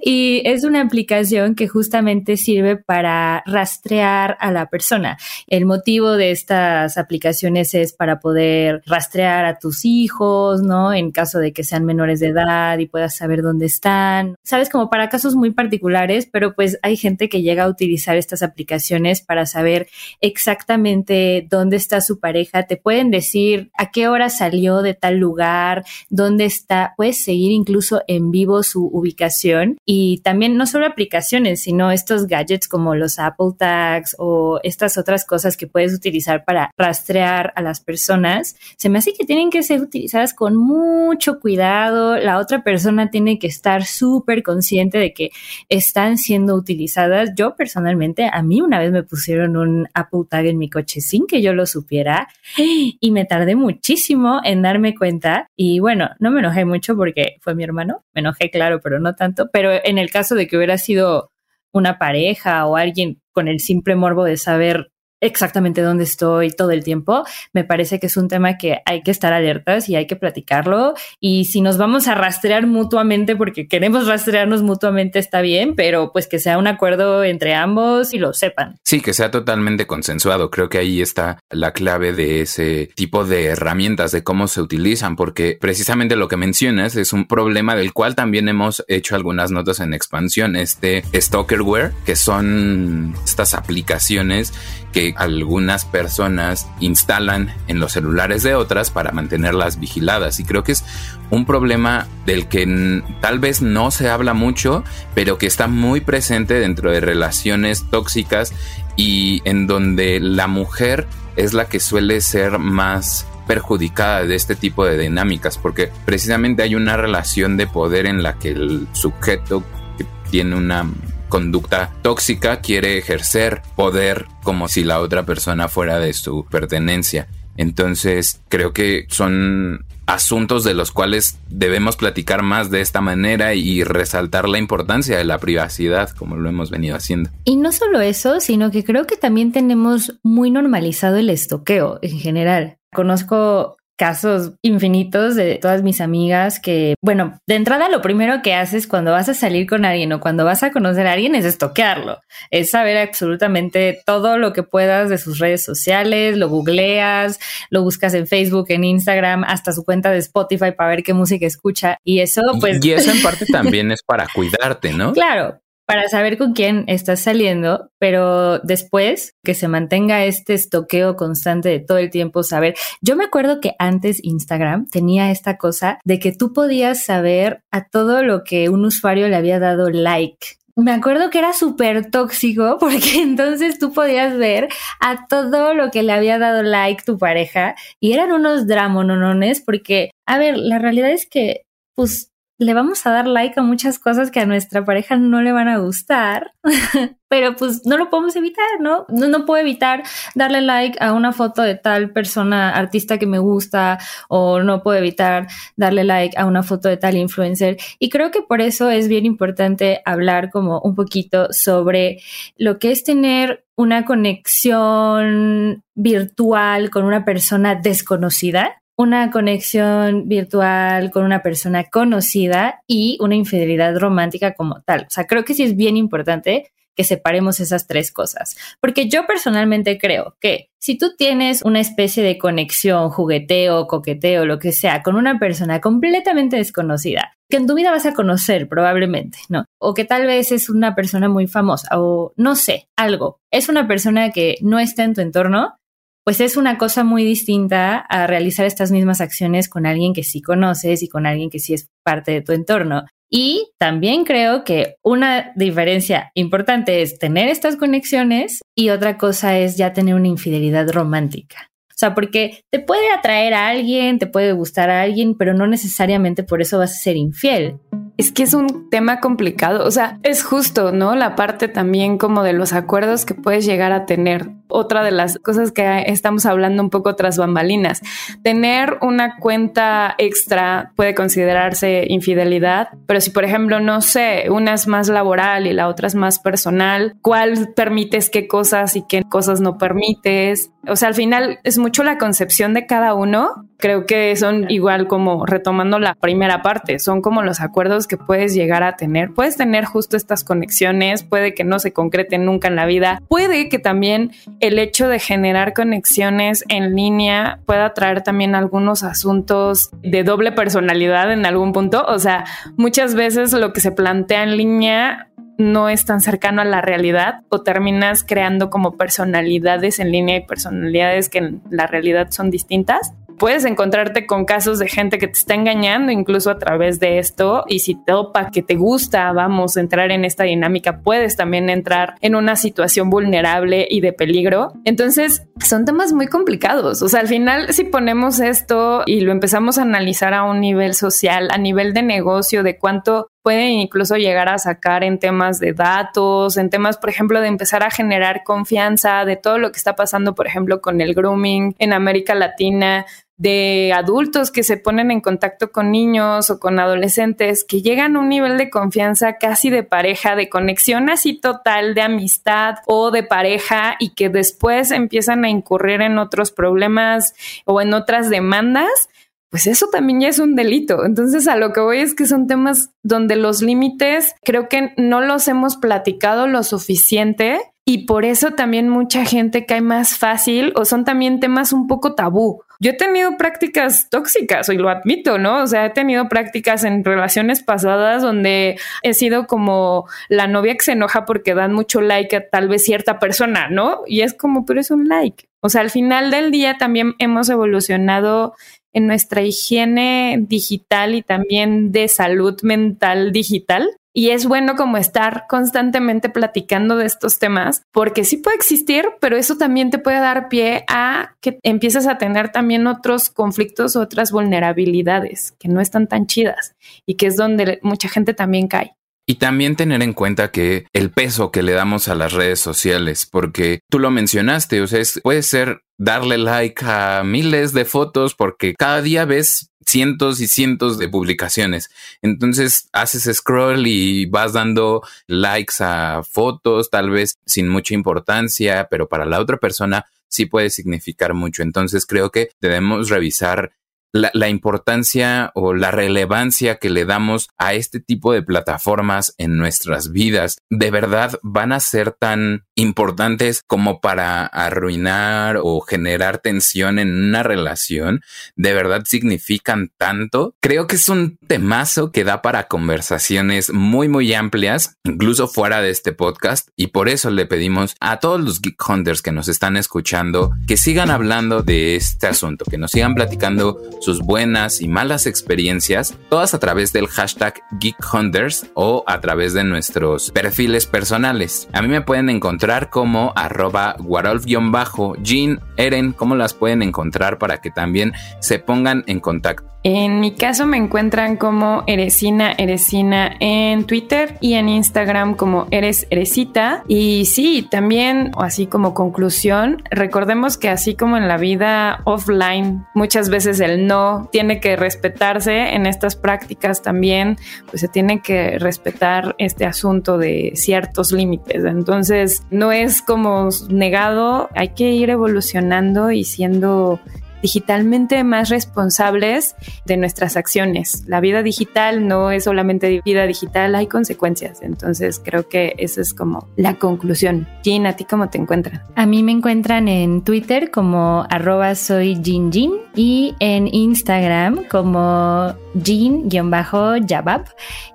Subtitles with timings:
[0.00, 5.16] y es una aplicación que justamente sirve para rastrear a la persona.
[5.46, 10.92] El motivo de estas aplicaciones es para poder rastrear a tus hijos, ¿no?
[10.92, 14.36] En caso de que sean menores de edad y puedas saber dónde están.
[14.44, 18.42] Sabes, como para casos muy particulares, pero pues hay gente que llega a utilizar estas
[18.42, 19.88] aplicaciones para saber
[20.20, 22.64] exactamente dónde está su pareja.
[22.64, 26.94] Te pueden decir a qué hora salió de tal lugar, dónde está.
[26.96, 32.68] Puedes seguir incluso en vivo su ubicación y también no solo aplicaciones, sino estos gadgets
[32.68, 37.80] como los Apple Tags o estas otras cosas que puedes utilizar para rastrear a las
[37.80, 38.56] personas.
[38.76, 42.16] Se me hace que tienen que ser utilizadas con mucho cuidado.
[42.16, 45.30] La otra persona tiene que estar súper consciente de que
[45.68, 47.30] están siendo utilizadas.
[47.36, 51.26] Yo personalmente, a mí una vez me pusieron un Apple Tag en mi coche sin
[51.26, 55.48] que yo lo supiera y me tardé muchísimo en darme cuenta.
[55.56, 59.14] Y bueno, no me enojé mucho porque fue mi hermano, me enojé claro, pero no
[59.14, 61.32] tanto, pero en el caso de que hubiera sido
[61.72, 64.90] una pareja o alguien con el simple morbo de saber
[65.20, 69.10] exactamente dónde estoy todo el tiempo, me parece que es un tema que hay que
[69.10, 70.94] estar alertas y hay que platicarlo.
[71.20, 76.26] Y si nos vamos a rastrear mutuamente porque queremos rastrearnos mutuamente está bien, pero pues
[76.26, 78.78] que sea un acuerdo entre ambos y lo sepan.
[78.84, 80.50] Sí, que sea totalmente consensuado.
[80.50, 85.16] Creo que ahí está la clave de ese tipo de herramientas, de cómo se utilizan,
[85.16, 89.80] porque precisamente lo que mencionas es un problema del cual también hemos hecho algunas notas
[89.80, 94.52] en expansión, este Stalkerware, que son estas aplicaciones
[94.92, 100.40] que algunas personas instalan en los celulares de otras para mantenerlas vigiladas.
[100.40, 100.84] Y creo que es
[101.30, 106.54] un problema del que tal vez no se habla mucho, pero que está muy presente
[106.54, 108.52] dentro de relaciones tóxicas
[108.96, 114.84] y en donde la mujer es la que suele ser más perjudicada de este tipo
[114.84, 119.64] de dinámicas, porque precisamente hay una relación de poder en la que el sujeto
[119.98, 120.86] que tiene una
[121.30, 127.28] conducta tóxica quiere ejercer poder como si la otra persona fuera de su pertenencia.
[127.56, 133.84] Entonces creo que son asuntos de los cuales debemos platicar más de esta manera y
[133.84, 137.30] resaltar la importancia de la privacidad como lo hemos venido haciendo.
[137.44, 142.18] Y no solo eso, sino que creo que también tenemos muy normalizado el estoqueo en
[142.18, 142.78] general.
[142.92, 148.86] Conozco casos infinitos de todas mis amigas que, bueno, de entrada lo primero que haces
[148.86, 152.18] cuando vas a salir con alguien o cuando vas a conocer a alguien es estoquearlo,
[152.50, 158.14] es saber absolutamente todo lo que puedas de sus redes sociales, lo googleas, lo buscas
[158.14, 162.20] en Facebook, en Instagram, hasta su cuenta de Spotify para ver qué música escucha y
[162.20, 162.82] eso pues...
[162.82, 165.12] y eso en parte también es para cuidarte, ¿no?
[165.12, 171.68] Claro, para saber con quién estás saliendo, pero después que se mantenga este estoqueo constante
[171.68, 172.76] de todo el tiempo saber.
[173.00, 177.88] Yo me acuerdo que antes Instagram tenía esta cosa de que tú podías saber a
[177.88, 182.76] todo lo que un usuario le había dado like me acuerdo que era súper tóxico
[182.80, 184.68] porque entonces tú podías ver
[185.00, 190.12] a todo lo que le había dado like tu pareja y eran unos dramononones porque,
[190.24, 191.62] a ver, la realidad es que,
[191.96, 195.50] pues, le vamos a dar like a muchas cosas que a nuestra pareja no le
[195.50, 196.52] van a gustar,
[197.28, 199.06] pero pues no lo podemos evitar, ¿no?
[199.08, 199.28] ¿no?
[199.28, 200.02] No puedo evitar
[200.34, 204.98] darle like a una foto de tal persona artista que me gusta o no puedo
[204.98, 205.46] evitar
[205.76, 207.78] darle like a una foto de tal influencer.
[207.98, 212.20] Y creo que por eso es bien importante hablar como un poquito sobre
[212.58, 221.24] lo que es tener una conexión virtual con una persona desconocida una conexión virtual con
[221.24, 225.06] una persona conocida y una infidelidad romántica como tal.
[225.08, 228.58] O sea, creo que sí es bien importante que separemos esas tres cosas.
[228.78, 234.58] Porque yo personalmente creo que si tú tienes una especie de conexión, jugueteo, coqueteo, lo
[234.58, 239.38] que sea, con una persona completamente desconocida, que en tu vida vas a conocer probablemente,
[239.48, 239.64] ¿no?
[239.78, 243.38] O que tal vez es una persona muy famosa o no sé, algo.
[243.50, 245.80] Es una persona que no está en tu entorno,
[246.24, 250.42] pues es una cosa muy distinta a realizar estas mismas acciones con alguien que sí
[250.42, 253.04] conoces y con alguien que sí es parte de tu entorno.
[253.30, 259.76] Y también creo que una diferencia importante es tener estas conexiones y otra cosa es
[259.76, 261.68] ya tener una infidelidad romántica.
[261.90, 265.66] O sea, porque te puede atraer a alguien, te puede gustar a alguien, pero no
[265.66, 267.78] necesariamente por eso vas a ser infiel.
[268.20, 271.14] Es que es un tema complicado, o sea, es justo, ¿no?
[271.14, 274.50] La parte también como de los acuerdos que puedes llegar a tener.
[274.68, 278.02] Otra de las cosas que estamos hablando un poco tras bambalinas.
[278.42, 284.86] Tener una cuenta extra puede considerarse infidelidad, pero si por ejemplo, no sé, una es
[284.86, 289.62] más laboral y la otra es más personal, ¿cuál permites qué cosas y qué cosas
[289.62, 290.72] no permites?
[290.86, 293.69] O sea, al final es mucho la concepción de cada uno.
[293.80, 298.54] Creo que son igual como retomando la primera parte, son como los acuerdos que puedes
[298.54, 299.32] llegar a tener.
[299.32, 303.68] Puedes tener justo estas conexiones, puede que no se concreten nunca en la vida, puede
[303.68, 310.24] que también el hecho de generar conexiones en línea pueda traer también algunos asuntos de
[310.24, 312.04] doble personalidad en algún punto.
[312.06, 312.44] O sea,
[312.76, 317.42] muchas veces lo que se plantea en línea no es tan cercano a la realidad
[317.50, 323.12] o terminas creando como personalidades en línea y personalidades que en la realidad son distintas
[323.40, 327.64] puedes encontrarte con casos de gente que te está engañando incluso a través de esto
[327.66, 332.16] y si topa que te gusta, vamos a entrar en esta dinámica, puedes también entrar
[332.20, 334.74] en una situación vulnerable y de peligro.
[334.84, 337.00] Entonces, son temas muy complicados.
[337.00, 340.92] O sea, al final, si ponemos esto y lo empezamos a analizar a un nivel
[340.94, 345.72] social, a nivel de negocio, de cuánto pueden incluso llegar a sacar en temas de
[345.72, 349.96] datos, en temas, por ejemplo, de empezar a generar confianza de todo lo que está
[349.96, 353.06] pasando, por ejemplo, con el grooming en América Latina,
[353.40, 358.20] de adultos que se ponen en contacto con niños o con adolescentes que llegan a
[358.20, 363.22] un nivel de confianza casi de pareja, de conexión así total, de amistad o de
[363.22, 367.32] pareja y que después empiezan a incurrir en otros problemas
[367.64, 369.08] o en otras demandas,
[369.48, 371.06] pues eso también ya es un delito.
[371.06, 375.22] Entonces a lo que voy es que son temas donde los límites creo que no
[375.22, 380.84] los hemos platicado lo suficiente y por eso también mucha gente cae más fácil o
[380.84, 382.64] son también temas un poco tabú.
[382.82, 385.62] Yo he tenido prácticas tóxicas, y lo admito, ¿no?
[385.62, 390.84] O sea, he tenido prácticas en relaciones pasadas donde he sido como la novia que
[390.84, 394.00] se enoja porque dan mucho like a tal vez cierta persona, ¿no?
[394.06, 395.46] Y es como, pero es un like.
[395.60, 398.54] O sea, al final del día también hemos evolucionado
[398.94, 403.90] en nuestra higiene digital y también de salud mental digital.
[404.12, 409.36] Y es bueno como estar constantemente platicando de estos temas, porque sí puede existir, pero
[409.36, 414.32] eso también te puede dar pie a que empieces a tener también otros conflictos, otras
[414.32, 416.74] vulnerabilidades que no están tan chidas
[417.06, 418.96] y que es donde mucha gente también cae.
[419.30, 423.28] Y también tener en cuenta que el peso que le damos a las redes sociales,
[423.30, 428.74] porque tú lo mencionaste, o sea, puede ser darle like a miles de fotos porque
[428.74, 431.90] cada día ves cientos y cientos de publicaciones.
[432.22, 439.08] Entonces haces scroll y vas dando likes a fotos, tal vez sin mucha importancia, pero
[439.08, 441.62] para la otra persona sí puede significar mucho.
[441.62, 443.70] Entonces creo que debemos revisar
[444.12, 450.12] la, importancia o la relevancia que le damos a este tipo de plataformas en nuestras
[450.12, 450.58] vidas.
[450.68, 457.42] De verdad van a ser tan importantes como para arruinar o generar tensión en una
[457.42, 458.22] relación,
[458.56, 460.54] de verdad significan tanto.
[460.60, 465.90] Creo que es un temazo que da para conversaciones muy, muy amplias, incluso fuera de
[465.90, 466.68] este podcast.
[466.76, 470.76] Y por eso le pedimos a todos los Geek Hunters que nos están escuchando que
[470.76, 476.54] sigan hablando de este asunto, que nos sigan platicando sus buenas y malas experiencias, todas
[476.54, 481.68] a través del hashtag Geek Hunters o a través de nuestros perfiles personales.
[481.72, 487.70] A mí me pueden encontrar como arroba warolf-jean Eren, ¿cómo las pueden encontrar para que
[487.70, 489.68] también se pongan en contacto?
[489.82, 496.06] En mi caso me encuentran como Eresina Eresina en Twitter y en Instagram como Eres
[496.10, 496.84] Eresita.
[496.86, 503.30] Y sí, también, así como conclusión, recordemos que así como en la vida offline, muchas
[503.30, 507.38] veces el no tiene que respetarse en estas prácticas también,
[507.70, 511.64] pues se tiene que respetar este asunto de ciertos límites.
[511.64, 517.00] Entonces, no es como negado, hay que ir evolucionando y siendo
[517.42, 521.04] digitalmente más responsables de nuestras acciones.
[521.06, 524.62] La vida digital no es solamente vida digital, hay consecuencias.
[524.62, 527.48] Entonces creo que esa es como la conclusión.
[527.62, 528.82] Jean, ¿a ti cómo te encuentran?
[528.96, 532.50] A mí me encuentran en Twitter como arroba soy Jean
[532.94, 537.44] y en Instagram como Jean-Yabab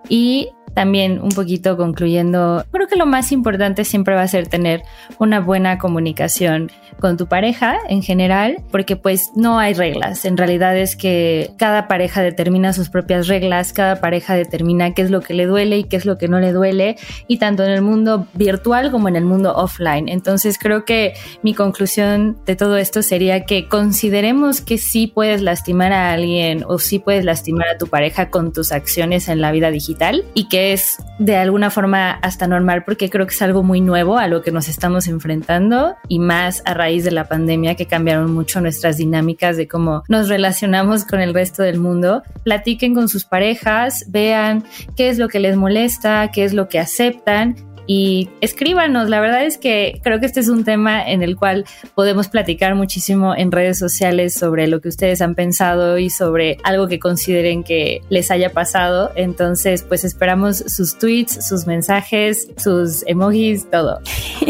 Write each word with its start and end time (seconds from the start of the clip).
y 0.10 0.50
también 0.76 1.20
un 1.22 1.30
poquito 1.30 1.78
concluyendo, 1.78 2.64
creo 2.72 2.88
que 2.88 2.98
lo 2.98 3.06
más 3.06 3.32
importante 3.32 3.86
siempre 3.86 4.14
va 4.14 4.22
a 4.22 4.28
ser 4.28 4.48
tener 4.48 4.84
una 5.18 5.40
buena 5.40 5.80
comunicación 5.80 6.70
con 7.00 7.18
tu 7.18 7.28
pareja 7.28 7.78
en 7.90 8.02
general, 8.02 8.58
porque 8.72 8.96
pues 8.96 9.32
no 9.36 9.60
hay 9.60 9.74
reglas. 9.74 10.26
En 10.26 10.38
realidad 10.38 10.78
es 10.78 10.96
que 10.96 11.52
cada 11.58 11.88
pareja 11.88 12.22
determina 12.22 12.74
sus 12.74 12.90
propias 12.90 13.28
reglas, 13.28 13.74
cada 13.74 14.00
pareja 14.00 14.36
determina 14.36 14.94
qué 14.94 15.02
es 15.02 15.12
lo 15.12 15.22
que 15.22 15.34
le 15.34 15.46
duele 15.46 15.78
y 15.80 15.84
qué 15.86 15.96
es 15.96 16.06
lo 16.06 16.18
que 16.18 16.28
no 16.28 16.40
le 16.40 16.52
duele, 16.52 16.98
y 17.28 17.38
tanto 17.38 17.64
en 17.64 17.72
el 17.72 17.82
mundo 17.82 18.28
virtual 18.34 18.92
como 18.92 19.08
en 19.08 19.16
el 19.16 19.26
mundo 19.26 19.54
offline. 19.56 20.10
Entonces 20.10 20.58
creo 20.58 20.86
que 20.86 21.14
mi 21.42 21.54
conclusión 21.54 22.38
de 22.46 22.56
todo 22.56 22.78
esto 22.78 23.02
sería 23.02 23.46
que 23.46 23.68
consideremos 23.68 24.62
que 24.62 24.78
sí 24.78 25.08
puedes 25.08 25.42
lastimar 25.42 25.94
a 25.94 26.12
alguien 26.12 26.64
o 26.68 26.80
sí 26.80 27.00
puedes 27.00 27.26
lastimar 27.26 27.70
a 27.70 27.78
tu 27.78 27.88
pareja 27.88 28.30
con 28.30 28.52
tus 28.54 28.72
acciones 28.72 29.30
en 29.30 29.42
la 29.42 29.52
vida 29.52 29.72
digital 29.72 30.24
y 30.34 30.48
que 30.48 30.65
es 30.74 30.98
de 31.20 31.36
alguna 31.36 31.70
forma 31.70 32.12
hasta 32.12 32.48
normal 32.48 32.84
porque 32.84 33.10
creo 33.10 33.26
que 33.26 33.34
es 33.34 33.42
algo 33.42 33.64
muy 33.64 33.82
nuevo 33.82 34.18
a 34.18 34.28
lo 34.28 34.42
que 34.42 34.52
nos 34.52 34.68
estamos 34.68 35.08
enfrentando 35.08 35.96
y 36.08 36.20
más 36.20 36.62
a 36.66 36.74
raíz 36.74 37.04
de 37.04 37.12
la 37.12 37.26
pandemia 37.26 37.76
que 37.76 37.86
cambiaron 37.86 38.34
mucho 38.34 38.62
nuestras 38.62 38.98
dinámicas 38.98 39.58
de 39.58 39.68
cómo 39.68 40.04
nos 40.08 40.30
relacionamos 40.30 41.06
con 41.06 41.22
el 41.22 41.34
resto 41.34 41.64
del 41.64 41.80
mundo. 41.80 42.24
Platiquen 42.44 42.94
con 42.94 43.10
sus 43.10 43.26
parejas, 43.26 44.06
vean 44.10 44.64
qué 44.96 45.10
es 45.10 45.18
lo 45.18 45.28
que 45.28 45.40
les 45.40 45.56
molesta, 45.56 46.32
qué 46.32 46.44
es 46.44 46.54
lo 46.54 46.68
que 46.68 46.80
aceptan 46.80 47.56
y 47.88 48.30
escríbanos. 48.42 49.10
La 49.10 49.20
verdad 49.20 49.44
es 49.44 49.58
que 49.58 50.00
creo 50.04 50.20
que 50.20 50.26
este 50.26 50.40
es 50.40 50.50
un 50.50 50.64
tema 50.64 51.04
en 51.04 51.22
el 51.22 51.36
cual 51.36 51.66
podemos 51.94 52.28
platicar 52.28 52.76
muchísimo 52.76 53.36
en 53.36 53.52
redes 53.52 53.78
sociales 53.78 54.34
sobre 54.34 54.68
lo 54.68 54.82
que 54.82 54.90
ustedes 54.90 55.22
han 55.22 55.36
pensado 55.36 55.98
y 55.98 56.10
sobre 56.10 56.58
algo 56.64 56.88
que 56.88 57.00
consideren 57.00 57.64
que 57.64 58.02
les 58.10 58.32
haya 58.32 58.52
pasado. 58.52 59.12
Entonces, 59.16 59.84
pues 59.84 60.04
esperamos 60.04 60.58
sus 60.58 60.98
tweets, 60.98 61.48
sus 61.48 61.68
mensajes, 61.68 62.48
sus 62.58 63.06
emojis, 63.08 63.70
todo. 63.70 64.00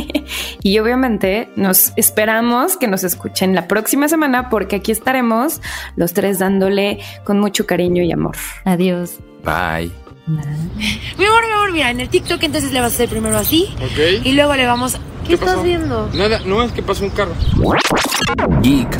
y 0.63 0.79
obviamente 0.79 1.49
nos 1.55 1.93
esperamos 1.95 2.77
que 2.77 2.87
nos 2.87 3.03
escuchen 3.03 3.55
la 3.55 3.67
próxima 3.67 4.07
semana 4.07 4.49
porque 4.49 4.77
aquí 4.77 4.91
estaremos 4.91 5.61
los 5.95 6.13
tres 6.13 6.39
dándole 6.39 6.99
con 7.23 7.39
mucho 7.39 7.65
cariño 7.65 8.03
y 8.03 8.11
amor. 8.11 8.35
Adiós. 8.63 9.19
Bye. 9.43 10.04
Mi 10.27 11.25
amor, 11.25 11.45
mi 11.45 11.51
amor, 11.53 11.71
mira, 11.71 11.91
en 11.91 11.99
el 11.99 12.09
TikTok 12.09 12.41
entonces 12.43 12.71
le 12.71 12.79
vas 12.79 12.93
a 12.93 12.95
hacer 12.95 13.09
primero 13.09 13.37
así. 13.37 13.67
Ok. 13.77 14.25
Y 14.25 14.33
luego 14.33 14.55
le 14.55 14.65
vamos. 14.65 14.97
¿Qué, 15.25 15.33
estás 15.35 15.55
pasó? 15.55 15.63
viendo? 15.63 16.09
Nada, 16.13 16.39
no 16.45 16.61
es 16.61 16.71
que 16.71 16.83
pasó 16.83 17.03
un 17.03 17.09
carro. 17.09 17.33
Geek 18.61 18.99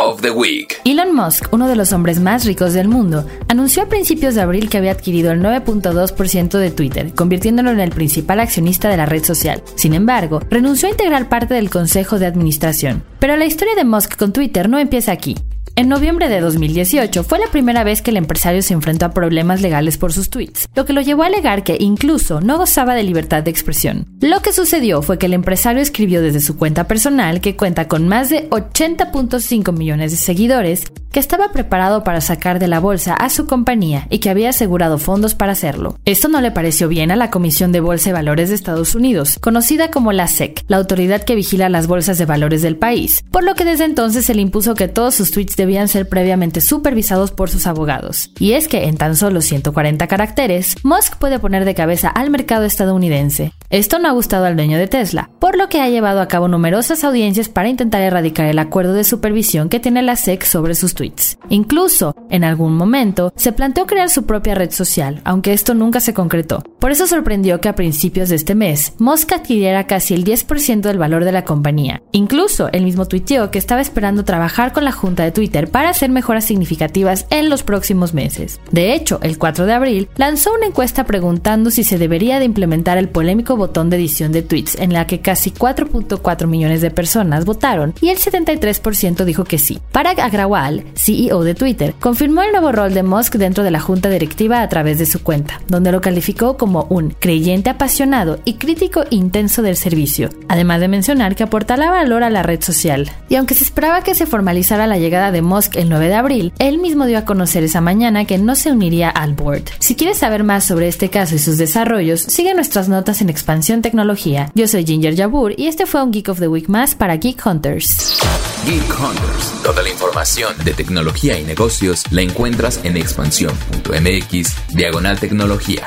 of 0.00 0.20
the 0.22 0.30
Week. 0.30 0.80
Elon 0.84 1.14
Musk, 1.14 1.52
uno 1.52 1.68
de 1.68 1.76
los 1.76 1.92
hombres 1.92 2.20
más 2.20 2.46
ricos 2.46 2.72
del 2.72 2.88
mundo, 2.88 3.26
anunció 3.48 3.82
a 3.82 3.86
principios 3.86 4.34
de 4.34 4.40
abril 4.40 4.70
que 4.70 4.78
había 4.78 4.92
adquirido 4.92 5.30
el 5.30 5.42
9.2% 5.42 6.58
de 6.58 6.70
Twitter, 6.70 7.12
convirtiéndolo 7.14 7.70
en 7.70 7.80
el 7.80 7.90
principal 7.90 8.40
accionista 8.40 8.88
de 8.88 8.96
la 8.96 9.06
red 9.06 9.24
social. 9.24 9.62
Sin 9.74 9.92
embargo, 9.92 10.40
renunció 10.48 10.88
a 10.88 10.92
integrar 10.92 11.28
parte 11.28 11.54
del 11.54 11.68
consejo 11.68 12.18
de 12.18 12.26
administración. 12.26 13.02
Pero 13.18 13.36
la 13.36 13.44
historia 13.44 13.74
de 13.74 13.84
Musk 13.84 14.16
con 14.16 14.32
Twitter 14.32 14.68
no 14.70 14.78
empieza 14.78 15.12
aquí. 15.12 15.36
En 15.78 15.88
noviembre 15.88 16.28
de 16.28 16.40
2018 16.40 17.22
fue 17.22 17.38
la 17.38 17.52
primera 17.52 17.84
vez 17.84 18.02
que 18.02 18.10
el 18.10 18.16
empresario 18.16 18.62
se 18.62 18.74
enfrentó 18.74 19.06
a 19.06 19.12
problemas 19.12 19.60
legales 19.60 19.96
por 19.96 20.12
sus 20.12 20.28
tweets, 20.28 20.68
lo 20.74 20.84
que 20.84 20.92
lo 20.92 21.00
llevó 21.02 21.22
a 21.22 21.26
alegar 21.26 21.62
que 21.62 21.76
incluso 21.78 22.40
no 22.40 22.58
gozaba 22.58 22.96
de 22.96 23.04
libertad 23.04 23.44
de 23.44 23.52
expresión. 23.52 24.04
Lo 24.20 24.42
que 24.42 24.52
sucedió 24.52 25.02
fue 25.02 25.18
que 25.18 25.26
el 25.26 25.34
empresario 25.34 25.80
escribió 25.80 26.20
desde 26.20 26.40
su 26.40 26.56
cuenta 26.56 26.88
personal, 26.88 27.40
que 27.40 27.54
cuenta 27.54 27.86
con 27.86 28.08
más 28.08 28.28
de 28.28 28.50
80.5 28.50 29.72
millones 29.72 30.10
de 30.10 30.16
seguidores, 30.16 30.82
que 31.12 31.20
estaba 31.20 31.52
preparado 31.52 32.04
para 32.04 32.20
sacar 32.20 32.58
de 32.58 32.68
la 32.68 32.80
bolsa 32.80 33.14
a 33.14 33.30
su 33.30 33.46
compañía 33.46 34.06
y 34.10 34.18
que 34.18 34.30
había 34.30 34.50
asegurado 34.50 34.98
fondos 34.98 35.34
para 35.34 35.52
hacerlo. 35.52 35.98
Esto 36.04 36.28
no 36.28 36.40
le 36.40 36.50
pareció 36.50 36.88
bien 36.88 37.10
a 37.10 37.16
la 37.16 37.30
Comisión 37.30 37.72
de 37.72 37.80
Bolsa 37.80 38.10
y 38.10 38.12
Valores 38.12 38.48
de 38.48 38.54
Estados 38.54 38.94
Unidos, 38.94 39.38
conocida 39.40 39.90
como 39.90 40.12
la 40.12 40.26
SEC, 40.26 40.64
la 40.68 40.76
autoridad 40.76 41.22
que 41.22 41.34
vigila 41.34 41.68
las 41.68 41.86
bolsas 41.86 42.18
de 42.18 42.26
valores 42.26 42.62
del 42.62 42.76
país, 42.76 43.24
por 43.30 43.44
lo 43.44 43.54
que 43.54 43.64
desde 43.64 43.84
entonces 43.84 44.26
se 44.26 44.34
le 44.34 44.42
impuso 44.42 44.74
que 44.74 44.88
todos 44.88 45.14
sus 45.14 45.30
tweets 45.30 45.56
debían 45.68 45.88
ser 45.88 46.08
previamente 46.08 46.62
supervisados 46.62 47.30
por 47.30 47.50
sus 47.50 47.66
abogados. 47.66 48.30
Y 48.38 48.52
es 48.52 48.68
que 48.68 48.84
en 48.84 48.96
tan 48.96 49.16
solo 49.16 49.42
140 49.42 50.06
caracteres, 50.06 50.76
Musk 50.82 51.18
puede 51.18 51.38
poner 51.38 51.66
de 51.66 51.74
cabeza 51.74 52.08
al 52.08 52.30
mercado 52.30 52.64
estadounidense. 52.64 53.52
Esto 53.68 53.98
no 53.98 54.08
ha 54.08 54.12
gustado 54.12 54.46
al 54.46 54.56
dueño 54.56 54.78
de 54.78 54.86
Tesla, 54.86 55.28
por 55.38 55.58
lo 55.58 55.68
que 55.68 55.82
ha 55.82 55.90
llevado 55.90 56.22
a 56.22 56.28
cabo 56.28 56.48
numerosas 56.48 57.04
audiencias 57.04 57.50
para 57.50 57.68
intentar 57.68 58.00
erradicar 58.00 58.46
el 58.46 58.58
acuerdo 58.58 58.94
de 58.94 59.04
supervisión 59.04 59.68
que 59.68 59.78
tiene 59.78 60.00
la 60.00 60.16
SEC 60.16 60.42
sobre 60.44 60.74
sus 60.74 60.94
tweets. 60.94 61.36
Incluso, 61.50 62.14
en 62.30 62.44
algún 62.44 62.74
momento, 62.74 63.30
se 63.36 63.52
planteó 63.52 63.86
crear 63.86 64.08
su 64.08 64.24
propia 64.24 64.54
red 64.54 64.70
social, 64.70 65.20
aunque 65.24 65.52
esto 65.52 65.74
nunca 65.74 66.00
se 66.00 66.14
concretó. 66.14 66.62
Por 66.78 66.92
eso 66.92 67.08
sorprendió 67.08 67.60
que 67.60 67.68
a 67.68 67.74
principios 67.74 68.28
de 68.28 68.36
este 68.36 68.54
mes, 68.54 68.92
Musk 68.98 69.32
adquiriera 69.32 69.88
casi 69.88 70.14
el 70.14 70.24
10% 70.24 70.82
del 70.82 70.96
valor 70.96 71.24
de 71.24 71.32
la 71.32 71.44
compañía. 71.44 72.02
Incluso, 72.12 72.68
él 72.72 72.84
mismo 72.84 73.06
tuiteó 73.06 73.50
que 73.50 73.58
estaba 73.58 73.80
esperando 73.80 74.24
trabajar 74.24 74.72
con 74.72 74.84
la 74.84 74.92
junta 74.92 75.24
de 75.24 75.32
Twitter 75.32 75.68
para 75.68 75.90
hacer 75.90 76.10
mejoras 76.10 76.44
significativas 76.44 77.26
en 77.30 77.50
los 77.50 77.64
próximos 77.64 78.14
meses. 78.14 78.60
De 78.70 78.94
hecho, 78.94 79.18
el 79.22 79.38
4 79.38 79.66
de 79.66 79.72
abril 79.72 80.08
lanzó 80.16 80.54
una 80.54 80.66
encuesta 80.66 81.04
preguntando 81.04 81.72
si 81.72 81.82
se 81.82 81.98
debería 81.98 82.38
de 82.38 82.44
implementar 82.44 82.96
el 82.96 83.08
polémico 83.08 83.56
botón 83.56 83.90
de 83.90 83.96
edición 83.96 84.30
de 84.30 84.42
tweets 84.42 84.76
en 84.76 84.92
la 84.92 85.06
que 85.08 85.20
casi 85.20 85.50
4.4 85.50 86.46
millones 86.46 86.80
de 86.80 86.92
personas 86.92 87.44
votaron 87.44 87.94
y 88.00 88.10
el 88.10 88.18
73% 88.18 89.24
dijo 89.24 89.42
que 89.42 89.58
sí. 89.58 89.80
Parag 89.90 90.20
Agrawal, 90.20 90.84
CEO 90.94 91.42
de 91.42 91.56
Twitter, 91.56 91.94
confirmó 91.98 92.42
el 92.42 92.52
nuevo 92.52 92.70
rol 92.70 92.94
de 92.94 93.02
Musk 93.02 93.34
dentro 93.34 93.64
de 93.64 93.72
la 93.72 93.80
junta 93.80 94.08
directiva 94.10 94.62
a 94.62 94.68
través 94.68 94.98
de 94.98 95.06
su 95.06 95.24
cuenta, 95.24 95.60
donde 95.66 95.90
lo 95.90 96.00
calificó 96.00 96.56
como 96.56 96.67
un 96.68 97.10
creyente 97.18 97.70
apasionado 97.70 98.38
y 98.44 98.54
crítico 98.54 99.04
intenso 99.10 99.62
del 99.62 99.76
servicio, 99.76 100.30
además 100.48 100.80
de 100.80 100.88
mencionar 100.88 101.34
que 101.34 101.42
aportará 101.42 101.90
valor 101.90 102.22
a 102.22 102.30
la 102.30 102.42
red 102.42 102.62
social. 102.62 103.10
Y 103.28 103.36
aunque 103.36 103.54
se 103.54 103.64
esperaba 103.64 104.02
que 104.02 104.14
se 104.14 104.26
formalizara 104.26 104.86
la 104.86 104.98
llegada 104.98 105.32
de 105.32 105.42
Musk 105.42 105.76
el 105.76 105.88
9 105.88 106.08
de 106.08 106.14
abril, 106.14 106.52
él 106.58 106.78
mismo 106.78 107.06
dio 107.06 107.18
a 107.18 107.24
conocer 107.24 107.64
esa 107.64 107.80
mañana 107.80 108.24
que 108.24 108.38
no 108.38 108.54
se 108.54 108.70
uniría 108.70 109.08
al 109.08 109.34
board. 109.34 109.64
Si 109.78 109.94
quieres 109.94 110.18
saber 110.18 110.44
más 110.44 110.64
sobre 110.64 110.88
este 110.88 111.10
caso 111.10 111.34
y 111.34 111.38
sus 111.38 111.58
desarrollos, 111.58 112.20
sigue 112.20 112.54
nuestras 112.54 112.88
notas 112.88 113.20
en 113.20 113.30
Expansión 113.30 113.82
Tecnología. 113.82 114.50
Yo 114.54 114.68
soy 114.68 114.84
Ginger 114.84 115.16
Jabur 115.16 115.54
y 115.56 115.66
este 115.66 115.86
fue 115.86 116.02
un 116.02 116.12
Geek 116.12 116.28
of 116.28 116.40
the 116.40 116.48
Week 116.48 116.68
más 116.68 116.94
para 116.94 117.16
Geek 117.16 117.44
Hunters. 117.44 118.18
Geek 118.66 119.00
Hunters. 119.00 119.62
Toda 119.62 119.82
la 119.82 119.88
información 119.88 120.54
de 120.64 120.74
tecnología 120.74 121.38
y 121.38 121.44
negocios 121.44 122.04
la 122.10 122.22
encuentras 122.22 122.80
en 122.84 122.96
expansión.mx 122.96 124.74
diagonal 124.74 125.18
tecnología. 125.18 125.86